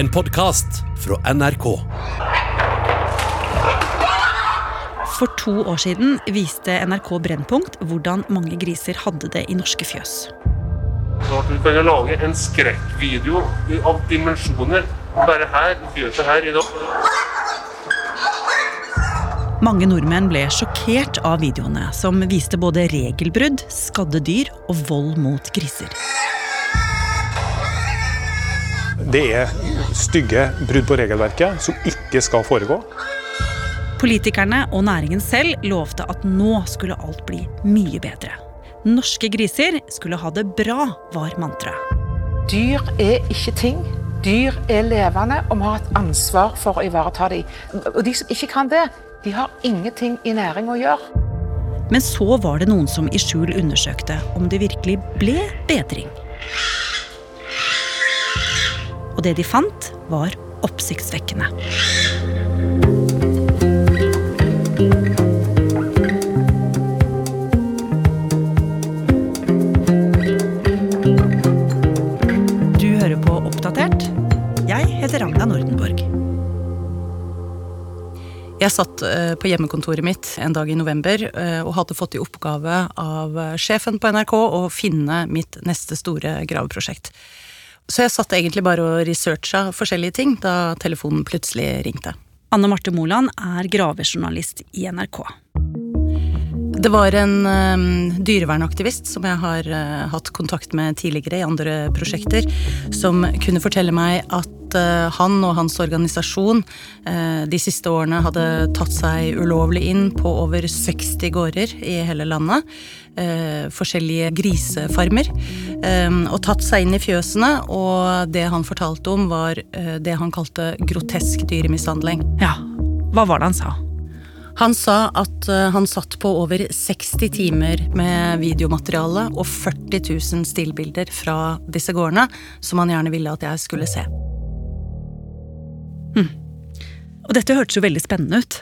[0.00, 1.64] En podkast fra NRK.
[5.18, 10.14] For to år siden viste NRK Brennpunkt hvordan mange griser hadde det i norske fjøs.
[11.28, 13.42] Så at vi kan lage en skrekkvideo
[13.90, 16.72] av dimensjoner bare her i fjøset her i dag.
[19.60, 25.52] Mange nordmenn ble sjokkert av videoene, som viste både regelbrudd, skadde dyr og vold mot
[25.52, 25.92] griser.
[29.10, 29.48] Det er
[29.96, 32.76] stygge brudd på regelverket som ikke skal foregå.
[33.98, 38.36] Politikerne og næringen selv lovte at nå skulle alt bli mye bedre.
[38.86, 41.90] Norske griser skulle ha det bra, var mantraet.
[42.52, 43.82] Dyr er ikke ting.
[44.22, 47.50] Dyr er levende, og vi har et ansvar for å ivareta dem.
[47.90, 48.86] Og de som ikke kan det,
[49.24, 51.26] de har ingenting i næring å gjøre.
[51.90, 56.06] Men så var det noen som i skjul undersøkte om det virkelig ble bedring.
[59.20, 60.32] Og det de fant, var
[60.64, 61.44] oppsiktsvekkende.
[72.80, 74.08] Du hører på Oppdatert.
[74.64, 76.00] Jeg heter Ragna Nordenborg.
[78.56, 82.24] Jeg satt eh, på hjemmekontoret mitt en dag i november eh, og hadde fått i
[82.24, 87.12] oppgave av sjefen på NRK å finne mitt neste store graveprosjekt.
[87.90, 92.14] Så jeg satt egentlig bare og researcha forskjellige ting da telefonen plutselig ringte.
[92.54, 95.22] Anne Marte Moland er gravejournalist i NRK.
[96.80, 101.74] Det var en um, dyrevernaktivist som jeg har uh, hatt kontakt med tidligere i andre
[101.92, 102.46] prosjekter,
[102.96, 106.62] som kunne fortelle meg at uh, han og hans organisasjon
[107.04, 108.46] uh, de siste årene hadde
[108.78, 112.64] tatt seg ulovlig inn på over 60 gårder i hele landet.
[113.74, 115.26] forskjellige grisefarmer.
[115.82, 119.60] Um, og tatt seg inn i fjøsene, og det han fortalte om, var
[120.00, 122.24] det han kalte grotesk dyremishandling.
[122.40, 122.56] Ja,
[123.12, 123.76] hva var det han sa?
[124.58, 130.48] Han sa at eh, han satt på over 60 timer med videomateriale og 40 000
[130.48, 131.36] stillbilder fra
[131.70, 132.26] disse gårdene,
[132.64, 134.04] som han gjerne ville at jeg skulle se.
[136.16, 136.32] Hm.
[137.28, 138.60] Og dette hørtes jo veldig spennende ut.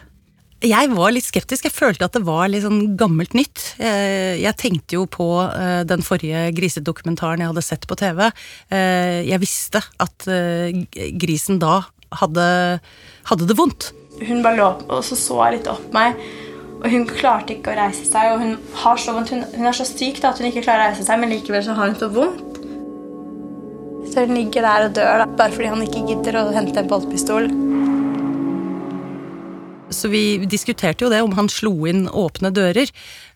[0.59, 1.69] Jeg var litt skeptisk.
[1.69, 3.77] Jeg følte at det var litt sånn gammelt nytt.
[3.79, 8.27] Jeg tenkte jo på eh, den forrige grisedokumentaren jeg hadde sett på TV.
[8.75, 10.27] Eh, jeg visste at
[11.23, 11.81] grisen da
[12.19, 12.49] hadde,
[13.31, 13.93] hadde det vondt.
[14.19, 16.19] Hun bare lå og så så litt opp meg.
[16.79, 18.35] Og hun klarte ikke å reise seg.
[18.35, 19.33] Og hun har så vondt.
[19.35, 21.65] Hun, hun er så syk da, at hun ikke klarer å reise seg, men likevel
[21.67, 22.45] så har hun så vondt.
[24.09, 26.91] Så hun ligger der og dør da, bare fordi han ikke gidder å hente en
[26.91, 27.51] boltpistol.
[29.91, 32.91] Så vi diskuterte jo det, om han slo inn åpne dører.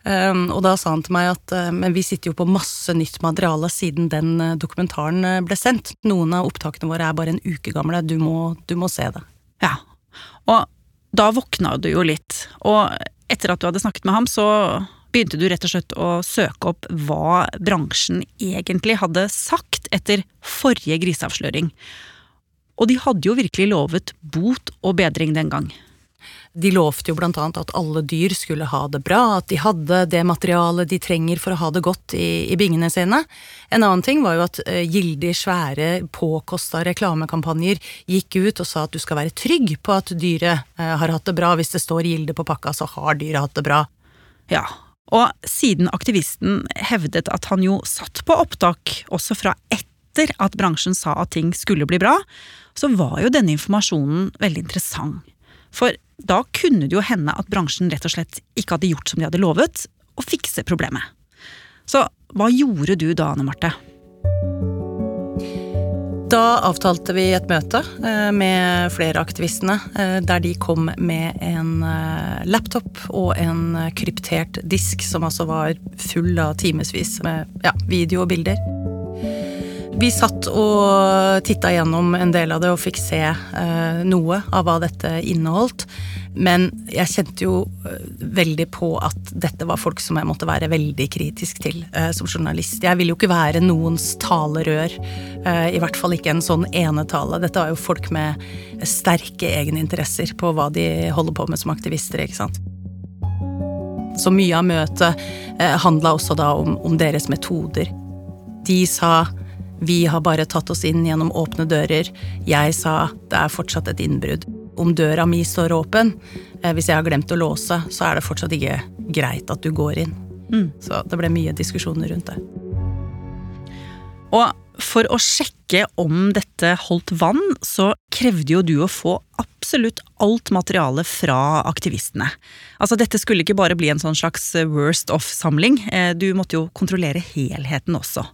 [0.04, 2.92] Um, og da sa han til meg at uh, men vi sitter jo på masse
[2.96, 5.94] nytt materiale siden den uh, dokumentaren uh, ble sendt.
[6.08, 8.02] Noen av opptakene våre er bare en uke gamle.
[8.04, 9.24] Du må, du må se det.
[9.64, 9.78] Ja,
[10.48, 10.68] og
[11.12, 12.92] da våkna du jo litt, og
[13.32, 14.46] etter at du hadde snakket med ham, så
[15.12, 20.96] begynte du rett og slett å søke opp hva bransjen egentlig hadde sagt etter forrige
[21.02, 21.68] griseavsløring.
[22.80, 25.68] Og de hadde jo virkelig lovet bot og bedring den gang.
[26.52, 30.02] De lovte jo blant annet at alle dyr skulle ha det bra, at de hadde
[30.12, 33.22] det materialet de trenger for å ha det godt i, i bingene sine.
[33.72, 37.80] En annen ting var jo at uh, gildig svære, påkosta reklamekampanjer
[38.10, 41.24] gikk ut og sa at du skal være trygg på at dyret uh, har hatt
[41.30, 41.54] det bra.
[41.56, 43.84] Hvis det står Gilde på pakka, så har dyret hatt det bra.
[44.52, 44.66] Ja,
[45.12, 50.96] og siden aktivisten hevdet at han jo satt på opptak også fra etter at bransjen
[50.96, 52.18] sa at ting skulle bli bra,
[52.76, 55.28] så var jo denne informasjonen veldig interessant.
[55.72, 55.96] For
[56.28, 59.28] da kunne det jo hende at bransjen rett og slett ikke hadde gjort som de
[59.28, 61.02] hadde lovet, å fikse problemet.
[61.88, 62.04] Så
[62.36, 63.72] hva gjorde du da, Anne Marte?
[66.32, 71.36] Da avtalte vi et møte eh, med flere av aktivistene, eh, der de kom med
[71.44, 77.76] en eh, laptop og en kryptert disk som altså var full av timevis med ja,
[77.84, 78.56] video og bilder.
[80.00, 84.64] Vi satt og titta gjennom en del av det og fikk se eh, noe av
[84.66, 85.84] hva dette inneholdt.
[86.32, 87.54] Men jeg kjente jo
[87.84, 88.00] eh,
[88.34, 92.26] veldig på at dette var folk som jeg måtte være veldig kritisk til eh, som
[92.26, 92.80] journalist.
[92.82, 94.96] Jeg vil jo ikke være noens talerør,
[95.44, 97.42] eh, i hvert fall ikke en sånn enetale.
[97.42, 98.40] Dette var jo folk med
[98.88, 102.62] sterke egeninteresser på hva de holder på med som aktivister, ikke sant.
[104.18, 105.20] Så mye av møtet
[105.60, 107.92] eh, handla også da om, om deres metoder.
[108.66, 109.26] De sa
[109.82, 112.06] vi har bare tatt oss inn gjennom åpne dører.
[112.46, 114.46] Jeg sa det er fortsatt et innbrudd.
[114.78, 116.14] Om døra mi står åpen,
[116.62, 118.78] eh, hvis jeg har glemt å låse, så er det fortsatt ikke
[119.10, 120.14] greit at du går inn.
[120.52, 120.68] Mm.
[120.80, 122.38] Så det ble mye diskusjoner rundt det.
[124.32, 130.00] Og for å sjekke om dette holdt vann, så krevde jo du å få absolutt
[130.22, 132.30] alt materiale fra aktivistene.
[132.78, 136.68] Altså Dette skulle ikke bare bli en sånn slags worst of-samling, eh, du måtte jo
[136.70, 138.28] kontrollere helheten også.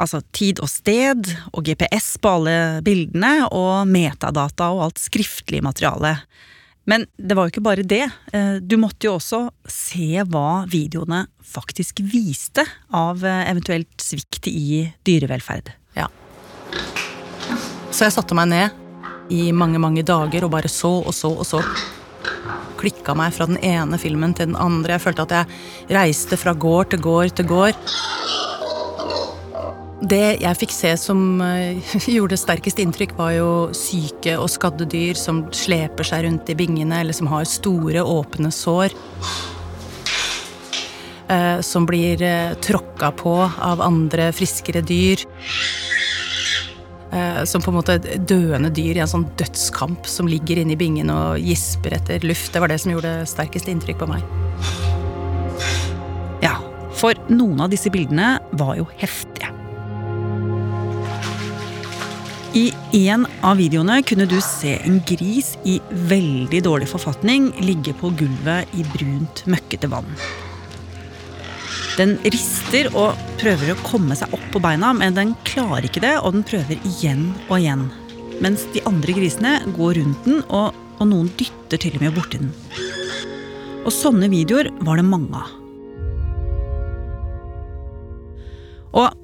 [0.00, 6.16] Altså tid og sted, og GPS på alle bildene, og metadata og alt skriftlig materiale.
[6.84, 8.04] Men det var jo ikke bare det.
[8.34, 14.88] Eh, du måtte jo også se hva videoene faktisk viste av eh, eventuelt svikt i
[15.06, 15.70] dyrevelferd.
[15.98, 16.08] Ja.
[17.92, 21.46] Så jeg satte meg ned i mange, mange dager og bare så og så og
[21.46, 21.62] så.
[22.80, 24.96] Klikka meg fra den ene filmen til den andre.
[24.96, 27.94] Jeg følte at jeg reiste fra gård til gård til gård.
[30.02, 31.78] Det jeg fikk se som uh,
[32.16, 37.02] gjorde sterkest inntrykk, var jo syke og skadde dyr som sleper seg rundt i bingene,
[37.04, 38.96] eller som har store, åpne sår.
[41.30, 45.26] Uh, som blir uh, tråkka på av andre, friskere dyr.
[47.44, 51.10] som på en måte døende dyr i en sånn dødskamp som ligger inne i bingen
[51.12, 52.54] og gisper etter luft.
[52.54, 54.24] Det var det som gjorde sterkest inntrykk på meg.
[56.40, 56.54] Ja,
[56.96, 59.31] for noen av disse bildene var jo heftige.
[62.52, 62.66] I
[63.08, 65.78] en av videoene kunne du se en gris i
[66.10, 70.10] veldig dårlig forfatning ligge på gulvet i brunt, møkkete vann.
[71.96, 76.12] Den rister og prøver å komme seg opp på beina, men den klarer ikke det,
[76.20, 77.86] og den prøver igjen og igjen.
[78.44, 82.42] Mens de andre grisene går rundt den, og, og noen dytter til og med borti
[82.42, 82.52] den.
[83.86, 85.58] Og sånne videoer var det mange av.
[88.92, 89.21] Og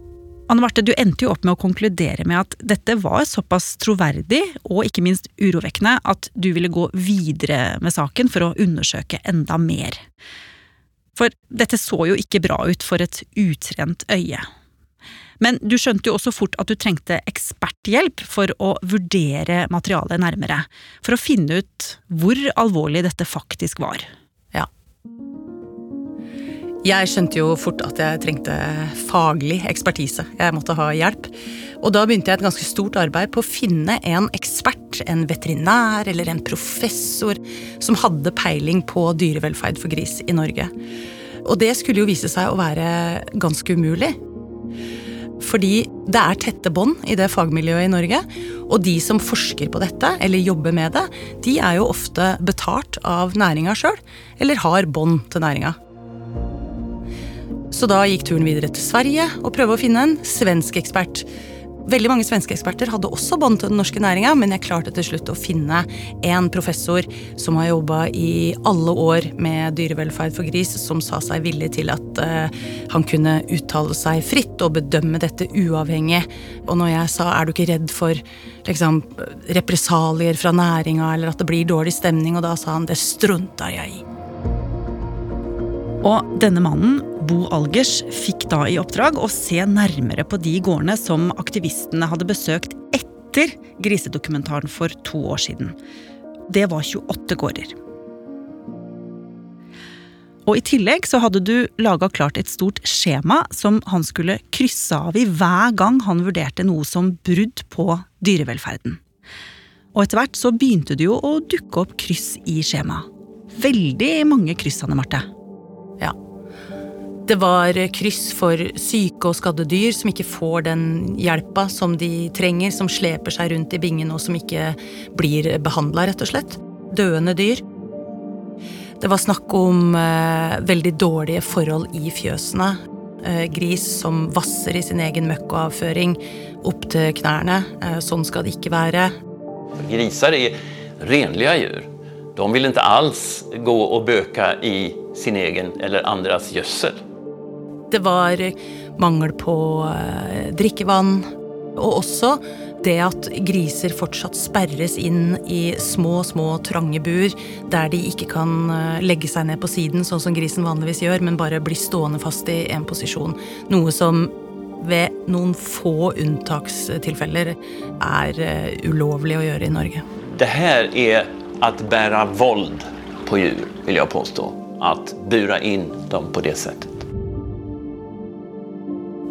[0.49, 4.41] Anne Marte, du endte jo opp med å konkludere med at dette var såpass troverdig
[4.65, 9.59] og ikke minst urovekkende at du ville gå videre med saken for å undersøke enda
[9.61, 9.99] mer.
[11.19, 14.41] For dette så jo ikke bra ut for et utrent øye.
[15.45, 20.63] Men du skjønte jo også fort at du trengte eksperthjelp for å vurdere materialet nærmere,
[21.05, 24.01] for å finne ut hvor alvorlig dette faktisk var.
[26.87, 28.55] Jeg skjønte jo fort at jeg trengte
[29.09, 30.23] faglig ekspertise.
[30.39, 31.27] Jeg måtte ha hjelp.
[31.83, 36.07] Og da begynte jeg et ganske stort arbeid på å finne en ekspert, en veterinær
[36.11, 37.39] eller en professor
[37.83, 40.69] som hadde peiling på dyrevelferd for gris i Norge.
[41.49, 44.13] Og det skulle jo vise seg å være ganske umulig.
[45.49, 48.23] Fordi det er tette bånd i det fagmiljøet i Norge.
[48.69, 51.05] Og de som forsker på dette, eller jobber med det,
[51.47, 53.99] de er jo ofte betalt av næringa sjøl,
[54.39, 55.75] eller har bånd til næringa.
[57.79, 61.21] Så da gikk turen videre til Sverige og prøve å finne en svensk ekspert.
[61.89, 65.07] Veldig mange svenske eksperter hadde også bånd til den norske næringa, men jeg klarte til
[65.07, 65.85] slutt å finne
[66.27, 67.07] en professor
[67.39, 71.93] som har jobba i alle år med dyrevelferd for gris, som sa seg villig til
[71.95, 72.51] at uh,
[72.91, 76.25] han kunne uttale seg fritt og bedømme dette uavhengig.
[76.67, 78.15] Og når jeg sa 'er du ikke redd for
[78.67, 79.05] liksom,
[79.55, 83.71] represalier fra næringa', eller at det blir dårlig stemning, og da sa han 'det strunta
[83.71, 84.19] jeg i'.
[86.05, 90.95] Og denne mannen Bo Algers fikk da i oppdrag å se nærmere på de gårdene
[90.97, 93.53] som aktivistene hadde besøkt etter
[93.85, 95.75] grisedokumentaren for to år siden.
[96.55, 97.75] Det var 28 gårder.
[100.49, 104.97] Og I tillegg så hadde du laga klart et stort skjema som han skulle krysse
[104.97, 107.91] av i hver gang han vurderte noe som brudd på
[108.25, 108.97] dyrevelferden.
[109.93, 113.13] Og etter hvert så begynte det jo å dukke opp kryss i skjemaet.
[113.59, 115.21] Veldig mange kryss, Anne Marte.
[115.99, 116.13] Ja.
[117.29, 120.85] Det var kryss for syke og skadde dyr som ikke får den
[121.21, 124.71] hjelpa som de trenger, som sleper seg rundt i bingen og som ikke
[125.19, 126.57] blir behandla, rett og slett.
[126.97, 127.61] Døende dyr.
[128.99, 132.71] Det var snakk om eh, veldig dårlige forhold i fjøsene.
[133.29, 136.17] Eh, gris som vasser i sin egen møkkoavføring
[136.67, 137.59] opp til knærne.
[137.85, 139.11] Eh, sånn skal det ikke være.
[139.91, 140.57] Griser er
[141.13, 141.85] renlige dyr.
[142.39, 143.27] De vil ikke alls
[143.67, 147.05] gå og bøke i sin egen eller andres gjødsel.
[147.91, 148.43] Det var
[149.01, 149.57] mangel på
[149.89, 151.13] eh, drikkevann,
[151.79, 152.37] og også
[152.85, 157.33] det at griser fortsatt sperres inn i små, små, trange bur
[157.73, 161.25] der de ikke kan eh, legge seg ned på siden, sånn som grisen vanligvis gjør,
[161.25, 163.37] men bare blir stående fast i en posisjon.
[163.73, 164.27] Noe som
[164.89, 170.05] ved noen få unntakstilfeller er eh, ulovlig å gjøre i Norge.
[170.39, 171.27] Det her er
[171.65, 172.87] å bære vold
[173.29, 174.47] på dyr, vil jeg påstå.
[174.79, 174.95] Å
[175.33, 176.98] bure inn dem på det settet.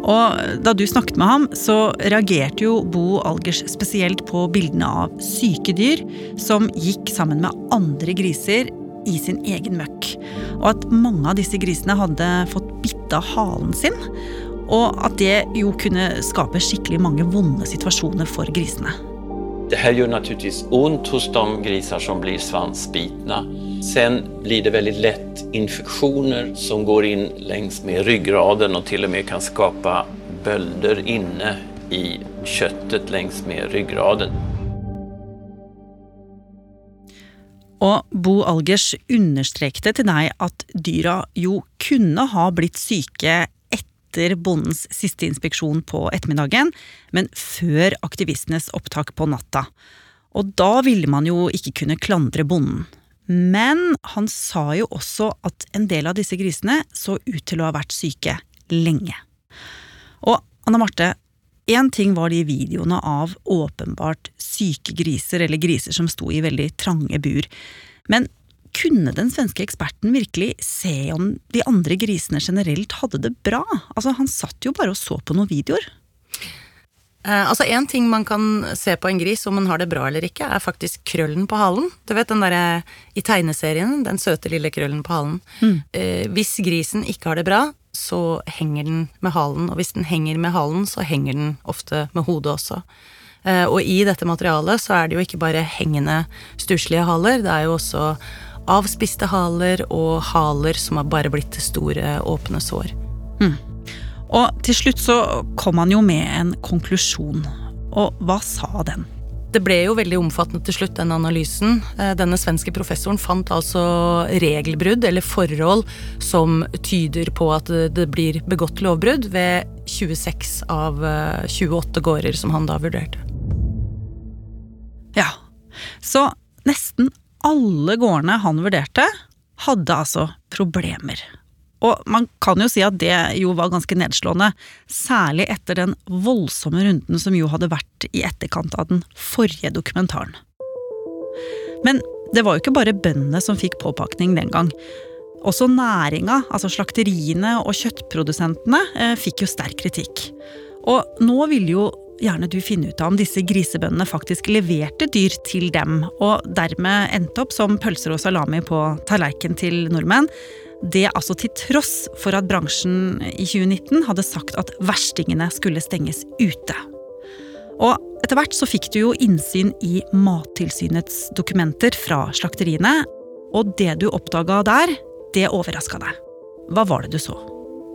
[0.08, 5.14] Og da du snakket med ham, så reagerte jo Bo Algers spesielt på bildene av
[5.22, 6.00] syke dyr
[6.40, 8.70] som gikk sammen med andre griser
[9.08, 10.12] i sin egen møkk.
[10.60, 13.96] Og at mange av disse grisene hadde fått bitt av halen sin.
[14.68, 18.92] Og at det jo kunne skape skikkelig mange vonde situasjoner for grisene.
[19.68, 23.42] Det her gjør naturligvis vondt hos de griser som blir svansbitna.
[23.82, 29.10] Sen blir det väldigt lätt infektioner som går in längs med ryggraden och till och
[29.10, 30.06] med kan skapa
[30.44, 31.56] bölder inne
[31.90, 34.32] i köttet längs med ryggraden.
[37.78, 44.88] Og Bo Algers understrekte til deg at dyra jo kunne ha blitt syke etter bondens
[44.90, 46.72] siste inspeksjon på ettermiddagen,
[47.14, 49.68] men før aktivistenes opptak på natta.
[50.34, 52.88] Og da ville man jo ikke kunne klandre bonden.
[53.28, 57.68] Men han sa jo også at en del av disse grisene så ut til å
[57.68, 58.38] ha vært syke
[58.72, 59.16] lenge.
[60.24, 61.12] Og Anna Marte,
[61.68, 66.70] én ting var de videoene av åpenbart syke griser, eller griser som sto i veldig
[66.80, 67.48] trange bur.
[68.08, 68.30] Men
[68.76, 73.62] kunne den svenske eksperten virkelig se om de andre grisene generelt hadde det bra?
[73.94, 75.84] Altså, han satt jo bare og så på noen videoer.
[77.26, 80.06] Eh, altså En ting man kan se på en gris om den har det bra
[80.06, 81.90] eller ikke, er faktisk krøllen på halen.
[82.06, 82.82] Du vet den derre
[83.18, 85.36] i tegneserien, den søte lille krøllen på halen.
[85.60, 85.76] Mm.
[85.92, 90.06] Eh, hvis grisen ikke har det bra, så henger den med halen, og hvis den
[90.06, 92.82] henger med halen, så henger den ofte med hodet også.
[93.42, 96.24] Eh, og i dette materialet så er det jo ikke bare hengende,
[96.60, 98.12] stusslige haler, det er jo også
[98.68, 102.92] avspiste haler og haler som har bare blitt til store, åpne sår.
[104.28, 105.18] Og til slutt så
[105.56, 107.44] kom han jo med en konklusjon.
[107.96, 109.06] Og hva sa den?
[109.48, 111.78] Det ble jo veldig omfattende til slutt, den analysen.
[111.96, 113.80] Eh, Denne svenske professoren fant altså
[114.42, 115.86] regelbrudd, eller forhold,
[116.20, 122.50] som tyder på at det- blir begått lovbrudd ved 26 av eh, 28 gårder som
[122.50, 123.16] han da vurderte.
[125.16, 125.30] Ja,
[126.02, 126.28] så
[126.66, 127.08] nesten
[127.42, 129.06] alle gårdene han vurderte,
[129.64, 131.16] hadde altså problemer.
[131.84, 134.50] Og man kan jo si at det jo var ganske nedslående,
[134.90, 140.34] særlig etter den voldsomme runden som jo hadde vært i etterkant av den forrige dokumentaren.
[141.86, 142.02] Men
[142.34, 144.72] det var jo ikke bare bøndene som fikk påpakning den gang.
[145.46, 150.26] Også næringa, altså slakteriene og kjøttprodusentene, eh, fikk jo sterk kritikk.
[150.90, 155.34] Og nå ville jo gjerne du finne ut av om disse grisebøndene faktisk leverte dyr
[155.46, 160.26] til dem, og dermed endte opp som pølser og salami på tallerkenen til nordmenn.
[160.82, 166.22] Det altså til tross for at bransjen i 2019 hadde sagt at verstingene skulle stenges
[166.38, 166.76] ute.
[167.82, 173.02] Og etter hvert så fikk du jo innsyn i Mattilsynets dokumenter fra slakteriene,
[173.56, 174.94] og det du oppdaga der,
[175.34, 176.18] det overraska deg.
[176.74, 177.36] Hva var det du så?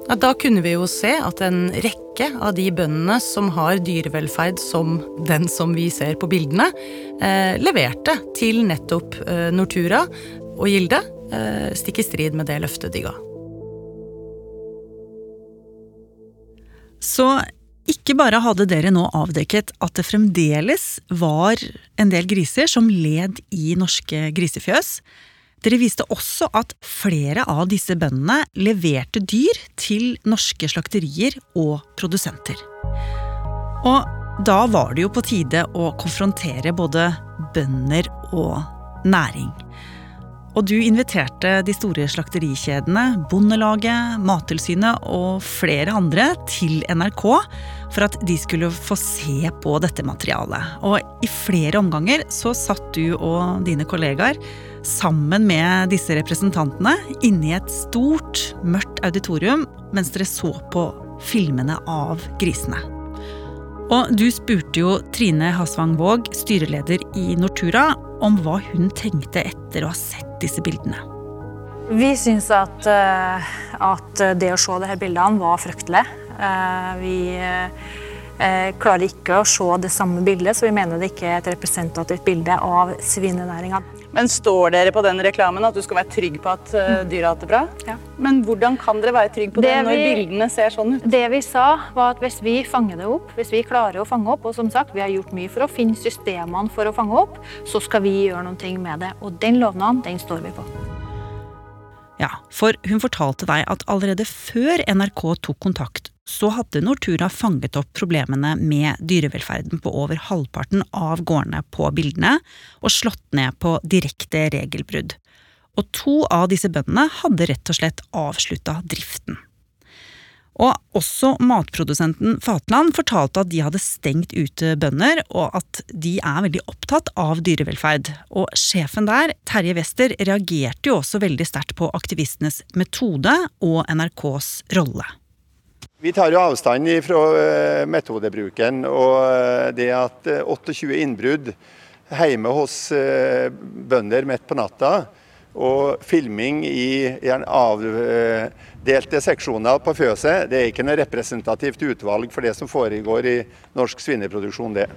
[0.10, 4.60] Ja, da kunne vi jo se at en rekke av de bøndene som har dyrevelferd
[4.60, 4.98] som
[5.30, 6.68] den som vi ser på bildene,
[7.24, 10.04] eh, leverte til nettopp eh, Nortura
[10.58, 11.00] og Gilde,
[11.78, 13.14] stikk i strid med det løftet de ga.
[17.04, 17.28] Så
[17.90, 21.60] ikke bare hadde dere nå avdekket at det fremdeles var
[22.00, 25.00] en del griser som led i norske grisefjøs.
[25.64, 32.60] Dere viste også at flere av disse bøndene leverte dyr til norske slakterier og produsenter.
[33.84, 37.10] Og da var det jo på tide å konfrontere både
[37.56, 39.52] bønder og næring.
[40.54, 47.24] Og du inviterte de store slakterikjedene, Bondelaget, Mattilsynet og flere andre til NRK
[47.94, 50.78] for at de skulle få se på dette materialet.
[50.86, 54.38] Og i flere omganger så satt du og dine kollegaer
[54.86, 56.94] sammen med disse representantene
[57.26, 60.90] inne i et stort, mørkt auditorium mens dere så på
[61.24, 62.82] filmene av grisene.
[63.94, 67.92] Og du spurte jo Trine Hasvang Våg, styreleder i Nortura,
[68.24, 71.00] om hva hun tenkte etter å ha sett disse bildene.
[71.94, 73.52] Vi syns at, eh,
[73.84, 76.06] at det å se disse bildene var fryktelig.
[76.40, 81.28] Eh, Vi eh, klarer ikke å se det samme bildet, så vi mener det ikke
[81.30, 83.84] er et representativt bilde av svinenæringa.
[84.14, 87.32] Men står dere på den reklamen at du skal være trygg på at uh, dyra
[87.32, 87.64] har det bra?
[87.88, 87.96] Ja.
[88.22, 91.08] Men hvordan kan dere være trygg på det, Det når vi- bildene ser sånn ut?
[91.10, 91.66] Det vi sa,
[91.96, 94.70] var at hvis vi fanger det opp, hvis vi klarer å fange opp, og som
[94.70, 98.06] sagt, vi har gjort mye for å finne systemene for å fange opp, så skal
[98.06, 99.12] vi gjøre noe med det.
[99.22, 100.64] Og den lovnaden, den står vi på.
[102.22, 107.76] Ja, for hun fortalte deg at allerede før NRK tok kontakt, så hadde Nortura fanget
[107.80, 112.38] opp problemene med dyrevelferden på over halvparten av gårdene på bildene,
[112.80, 115.18] og slått ned på direkte regelbrudd.
[115.80, 119.40] Og to av disse bøndene hadde rett og slett avslutta driften.
[120.62, 126.44] Og også matprodusenten Fatland fortalte at de hadde stengt ute bønder, og at de er
[126.46, 128.12] veldig opptatt av dyrevelferd.
[128.38, 133.34] Og sjefen der, Terje Wester, reagerte jo også veldig sterkt på aktivistenes metode
[133.66, 135.10] og NRKs rolle.
[136.04, 141.54] Vi tar jo avstand fra eh, metodebruken og eh, det at 28 eh, innbrudd
[142.12, 144.90] hjemme hos bønder midt på natta
[145.56, 152.52] og filming i avdelte seksjoner på fjøset, det er ikke noe representativt utvalg for det
[152.60, 153.38] som foregår i
[153.72, 154.90] norsk svineproduksjon, det.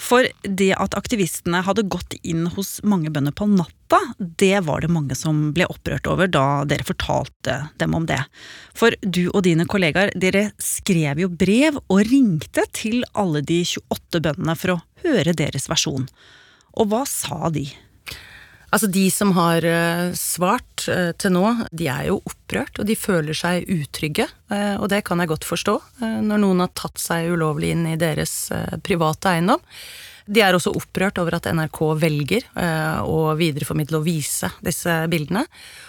[0.00, 3.98] For det at aktivistene hadde gått inn hos mange bønder på natta,
[4.40, 8.20] det var det mange som ble opprørt over da dere fortalte dem om det.
[8.72, 14.24] For du og dine kollegaer, dere skrev jo brev og ringte til alle de 28
[14.24, 16.08] bøndene for å høre deres versjon.
[16.80, 17.68] Og hva sa de?
[18.70, 22.94] Altså De som har eh, svart eh, til nå, de er jo opprørt, og de
[22.98, 24.28] føler seg utrygge.
[24.52, 25.74] Eh, og det kan jeg godt forstå,
[26.22, 28.52] når noen har tatt seg ulovlig inn i deres
[28.86, 29.64] private eiendom.
[30.30, 32.44] De er også opprørt over at NRK velger
[33.02, 35.42] å videreformidle og vise disse bildene.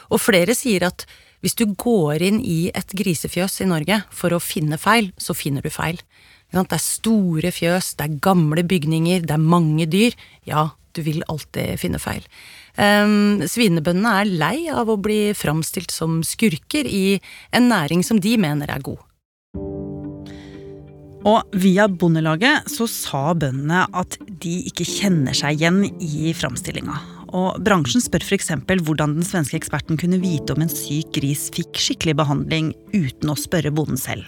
[0.10, 1.06] Og flere sier at
[1.46, 5.62] hvis du går inn i et grisefjøs i Norge for å finne feil, så finner
[5.62, 6.02] du feil.
[6.52, 10.18] Det er store fjøs, det er gamle bygninger, det er mange dyr.
[10.48, 12.26] Ja, du vil alltid finne feil.
[12.78, 17.20] Um, svinebøndene er lei av å bli framstilt som skurker i
[17.56, 19.02] en næring som de mener er god.
[21.22, 26.96] Og via Bondelaget så sa bøndene at de ikke kjenner seg igjen i framstillinga.
[27.38, 28.50] Og bransjen spør f.eks.
[28.84, 33.38] hvordan den svenske eksperten kunne vite om en syk gris fikk skikkelig behandling uten å
[33.40, 34.28] spørre bonden selv.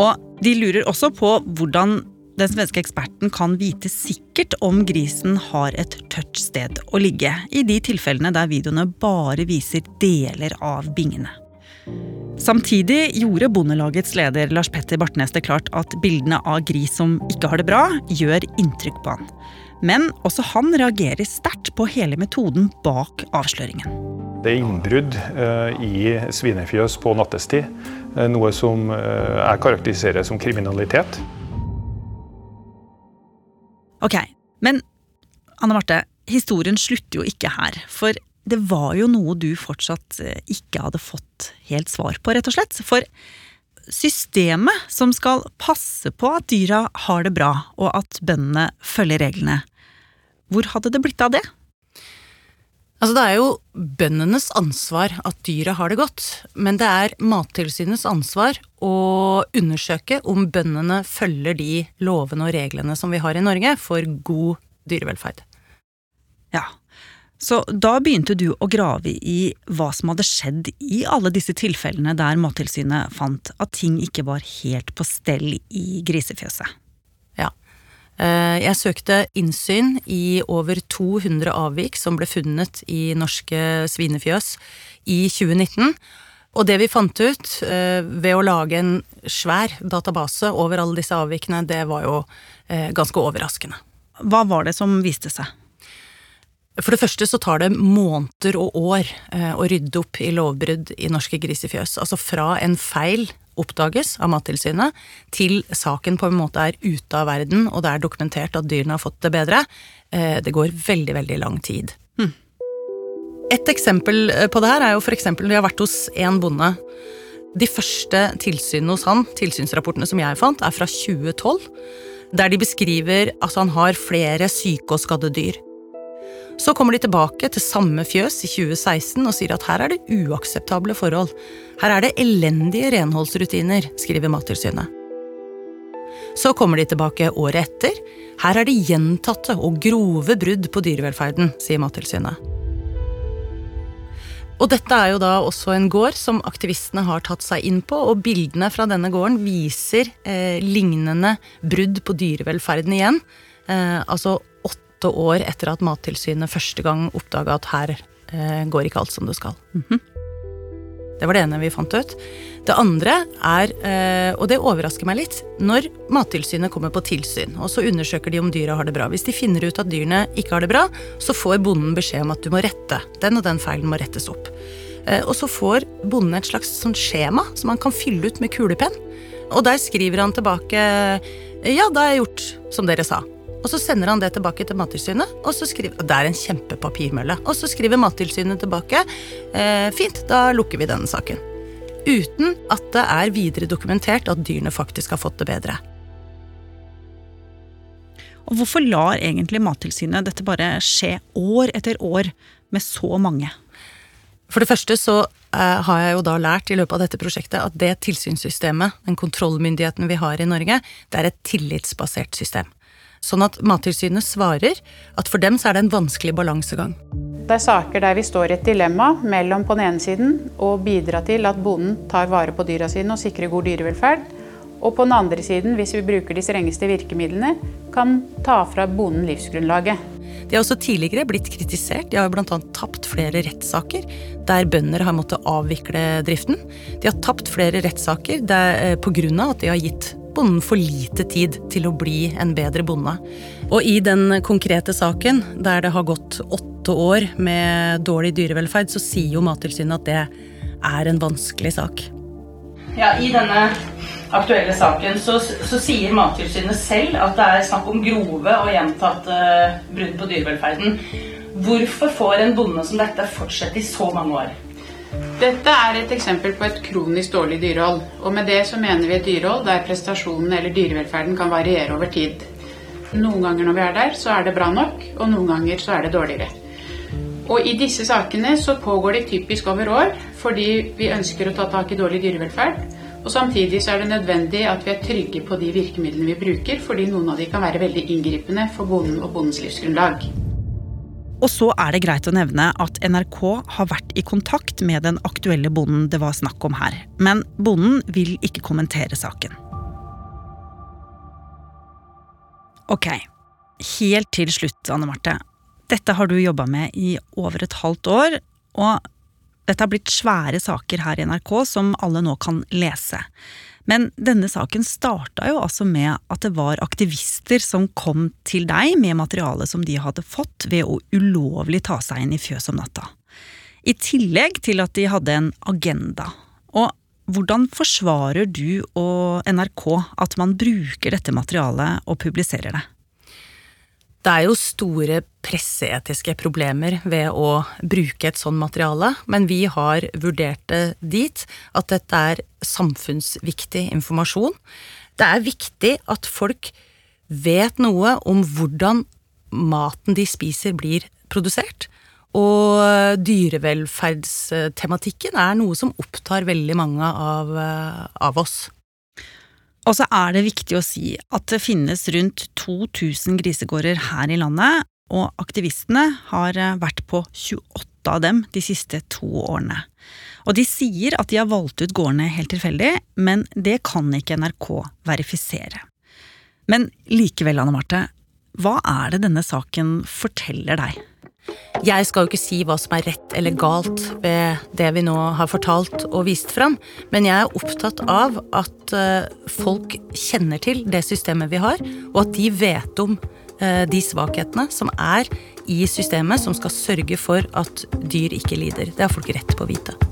[0.00, 2.00] Og de lurer også på hvordan
[2.40, 7.64] den svenske eksperten kan vite sikkert om grisen har et tørt sted å ligge, i
[7.66, 11.30] de tilfellene der videoene bare viser deler av bingene.
[12.38, 17.50] Samtidig gjorde Bondelagets leder Lars Petter Bartnes det klart at bildene av gris som ikke
[17.52, 19.28] har det bra, gjør inntrykk på han.
[19.82, 23.98] Men også han reagerer sterkt på hele metoden bak avsløringen.
[24.42, 27.68] Det er innbrudd eh, i svinefjøs på nattestid,
[28.16, 31.20] eh, noe som eh, jeg karakteriserer som kriminalitet.
[34.02, 34.16] Ok,
[34.64, 34.80] men
[35.62, 37.78] Anne Marte, historien slutter jo ikke her.
[37.90, 38.16] For
[38.50, 42.56] det var jo noe du fortsatt eh, ikke hadde fått helt svar på, rett og
[42.56, 42.80] slett.
[42.82, 43.06] For
[43.92, 49.60] systemet som skal passe på at dyra har det bra, og at bøndene følger reglene,
[50.52, 51.42] hvor hadde det blitt av det?
[53.02, 53.46] Altså, det er jo
[53.98, 58.92] bøndenes ansvar at dyret har det godt, men det er Mattilsynets ansvar å
[59.58, 64.62] undersøke om bøndene følger de lovene og reglene som vi har i Norge for god
[64.86, 65.42] dyrevelferd.
[66.54, 66.62] Ja,
[67.42, 72.14] så da begynte du å grave i hva som hadde skjedd i alle disse tilfellene
[72.14, 76.78] der Mattilsynet fant at ting ikke var helt på stell i grisefjøset.
[78.20, 84.56] Eh, jeg søkte innsyn i over 200 avvik som ble funnet i norske svinefjøs
[85.08, 85.94] i 2019.
[86.52, 88.92] Og det vi fant ut eh, ved å lage en
[89.24, 92.18] svær database over alle disse avvikene, det var jo
[92.68, 93.80] eh, ganske overraskende.
[94.20, 95.48] Hva var det som viste seg?
[96.80, 99.08] For det første så tar det måneder og år
[99.60, 101.98] å rydde opp i lovbrudd i norske grisefjøs.
[102.00, 103.26] Altså fra en feil
[103.60, 104.96] oppdages av Mattilsynet,
[105.34, 108.96] til saken på en måte er ute av verden, og det er dokumentert at dyrene
[108.96, 109.64] har fått det bedre.
[110.12, 111.94] Eh, det går veldig, veldig lang tid.
[112.20, 112.32] Hmm.
[113.52, 116.40] Et eksempel eh, på det her er jo eksempel når jeg har vært hos en
[116.42, 116.72] bonde.
[117.58, 121.68] De første tilsynene hos han, tilsynsrapportene som jeg fant, er fra 2012.
[122.32, 125.60] Der de beskriver at han har flere syke og skadde dyr.
[126.62, 130.02] Så kommer de tilbake til samme fjøs i 2016 og sier at her er det
[130.14, 131.32] uakseptable forhold.
[131.80, 134.86] Her er det elendige renholdsrutiner, skriver Mattilsynet.
[136.38, 137.98] Så kommer de tilbake året etter.
[138.44, 142.38] Her er det gjentatte og grove brudd på dyrevelferden, sier Mattilsynet.
[144.62, 147.98] Og dette er jo da også en gård som aktivistene har tatt seg inn på,
[148.12, 151.34] og bildene fra denne gården viser eh, lignende
[151.66, 153.18] brudd på dyrevelferden igjen.
[153.66, 154.38] Eh, altså
[155.02, 159.26] åtte år etter at Mattilsynet første gang oppdaga at her eh, går ikke alt som
[159.26, 159.54] det skal.
[159.74, 160.00] Mm -hmm.
[161.18, 162.16] Det var det ene vi fant ut.
[162.66, 167.70] Det andre er, eh, og det overrasker meg litt, når Mattilsynet kommer på tilsyn, og
[167.70, 169.08] så undersøker de om dyra har det bra.
[169.08, 170.88] Hvis de finner ut at dyrene ikke har det bra,
[171.18, 173.00] så får bonden beskjed om at du må rette.
[173.20, 174.48] Den og den feilen må rettes opp.
[175.06, 178.50] Eh, og så får bonden et slags sånn skjema som han kan fylle ut med
[178.50, 178.94] kulepenn.
[179.52, 181.20] Og der skriver han tilbake
[181.62, 183.22] ja, da har jeg gjort som dere sa.
[183.62, 187.38] Og så sender han det tilbake til Mattilsynet, og så skriver Det er en kjempepapirmølle.
[187.46, 189.04] Og så skriver Mattilsynet tilbake
[189.54, 191.38] eh, fint, da lukker vi denne saken.
[192.02, 195.78] Uten at det er videre dokumentert at dyrene faktisk har fått det bedre.
[198.50, 202.32] Og hvorfor lar egentlig Mattilsynet dette bare skje år etter år
[202.74, 203.52] med så mange?
[204.52, 207.62] For det første så eh, har jeg jo da lært i løpet av dette prosjektet
[207.62, 212.68] at det tilsynssystemet, den kontrollmyndigheten vi har i Norge, det er et tillitsbasert system.
[213.22, 214.80] Sånn at Mattilsynet svarer
[215.18, 216.96] at for dem så er det en vanskelig balansegang.
[217.42, 220.74] Det er saker der vi står i et dilemma mellom på den ene siden å
[220.82, 224.24] bidra til at bonden tar vare på dyra sine og sikrer god dyrevelferd,
[224.82, 227.54] og på den andre siden, hvis vi bruker de strengeste virkemidlene,
[227.94, 230.08] kan ta fra bonden livsgrunnlaget.
[230.50, 232.10] De har også tidligere blitt kritisert.
[232.10, 232.58] De har bl.a.
[232.76, 234.08] tapt flere rettssaker
[234.48, 236.58] der bønder har måttet avvikle driften.
[237.00, 239.46] De har tapt flere rettssaker pga.
[239.46, 243.16] at de har gitt bonden for lite tid til å bli en bedre bonde.
[243.70, 249.02] Og i den konkrete saken, der det har gått åtte år med dårlig dyrevelferd, så
[249.02, 250.48] sier jo Mattilsynet at det
[250.82, 252.04] er en vanskelig sak.
[252.98, 253.68] Ja, I denne
[254.32, 259.38] aktuelle saken så, så sier Mattilsynet selv at det er snakk om grove og gjentatte
[259.92, 260.98] brudd på dyrevelferden.
[261.62, 264.52] Hvorfor får en bonde som dette fortsette i så mange år?
[265.42, 267.96] Dette er et eksempel på et kronisk dårlig dyrehold.
[268.22, 272.06] Og med det så mener vi et dyrehold der prestasjonen eller dyrevelferden kan variere over
[272.14, 272.44] tid.
[273.18, 275.96] Noen ganger når vi er der, så er det bra nok, og noen ganger så
[275.96, 276.46] er det dårligere.
[277.50, 280.68] Og i disse sakene så pågår de typisk over år fordi
[281.00, 282.78] vi ønsker å ta tak i dårlig dyrevelferd.
[283.24, 286.78] Og samtidig så er det nødvendig at vi er trygge på de virkemidlene vi bruker,
[286.86, 290.41] fordi noen av de kan være veldig inngripende for bonden og bondens livsgrunnlag.
[291.42, 293.40] Og så er det greit å nevne at NRK
[293.76, 296.94] har vært i kontakt med den aktuelle bonden det var snakk om her.
[297.18, 299.56] Men bonden vil ikke kommentere saken.
[302.92, 303.08] Ok,
[303.98, 305.38] helt til slutt, Anne Marte.
[305.90, 308.38] Dette har du jobba med i over et halvt år,
[308.78, 309.10] og
[309.66, 313.20] dette har blitt svære saker her i NRK som alle nå kan lese.
[313.90, 318.94] Men denne saken starta jo altså med at det var aktivister som kom til deg
[319.00, 322.78] med materiale som de hadde fått ved å ulovlig ta seg inn i fjøs om
[322.78, 323.08] natta.
[323.82, 326.28] I tillegg til at de hadde en agenda.
[326.78, 326.92] Og
[327.32, 329.86] hvordan forsvarer du og NRK
[330.22, 332.82] at man bruker dette materialet og publiserer det?
[334.22, 340.06] Det er jo store presseetiske problemer ved å bruke et sånn materiale, men vi har
[340.14, 344.54] vurdert det dit at dette er samfunnsviktig informasjon.
[345.18, 346.70] Det er viktig at folk
[347.26, 349.06] vet noe om hvordan
[349.50, 351.88] maten de spiser, blir produsert.
[352.38, 358.70] Og dyrevelferdstematikken er noe som opptar veldig mange av, av oss.
[359.88, 364.38] Og så er det viktig å si at det finnes rundt 2000 grisegårder her i
[364.38, 369.84] landet, og aktivistene har eh, vært på 28 av dem de siste to årene.
[370.48, 374.40] Og de sier at de har valgt ut gårdene helt tilfeldig, men det kan ikke
[374.40, 374.68] NRK
[375.06, 375.84] verifisere.
[376.70, 378.02] Men likevel, Anne Marte,
[378.58, 380.98] hva er det denne saken forteller deg?
[381.82, 385.16] Jeg skal jo ikke si hva som er rett eller galt ved det vi nå
[385.38, 386.76] har fortalt og vist fram,
[387.10, 392.22] men jeg er opptatt av at eh, folk kjenner til det systemet vi har, og
[392.26, 393.18] at de vet om
[393.58, 395.26] eh, de svakhetene som er
[395.66, 398.94] i systemet, som skal sørge for at dyr ikke lider.
[398.94, 400.11] Det har folk rett på å vite.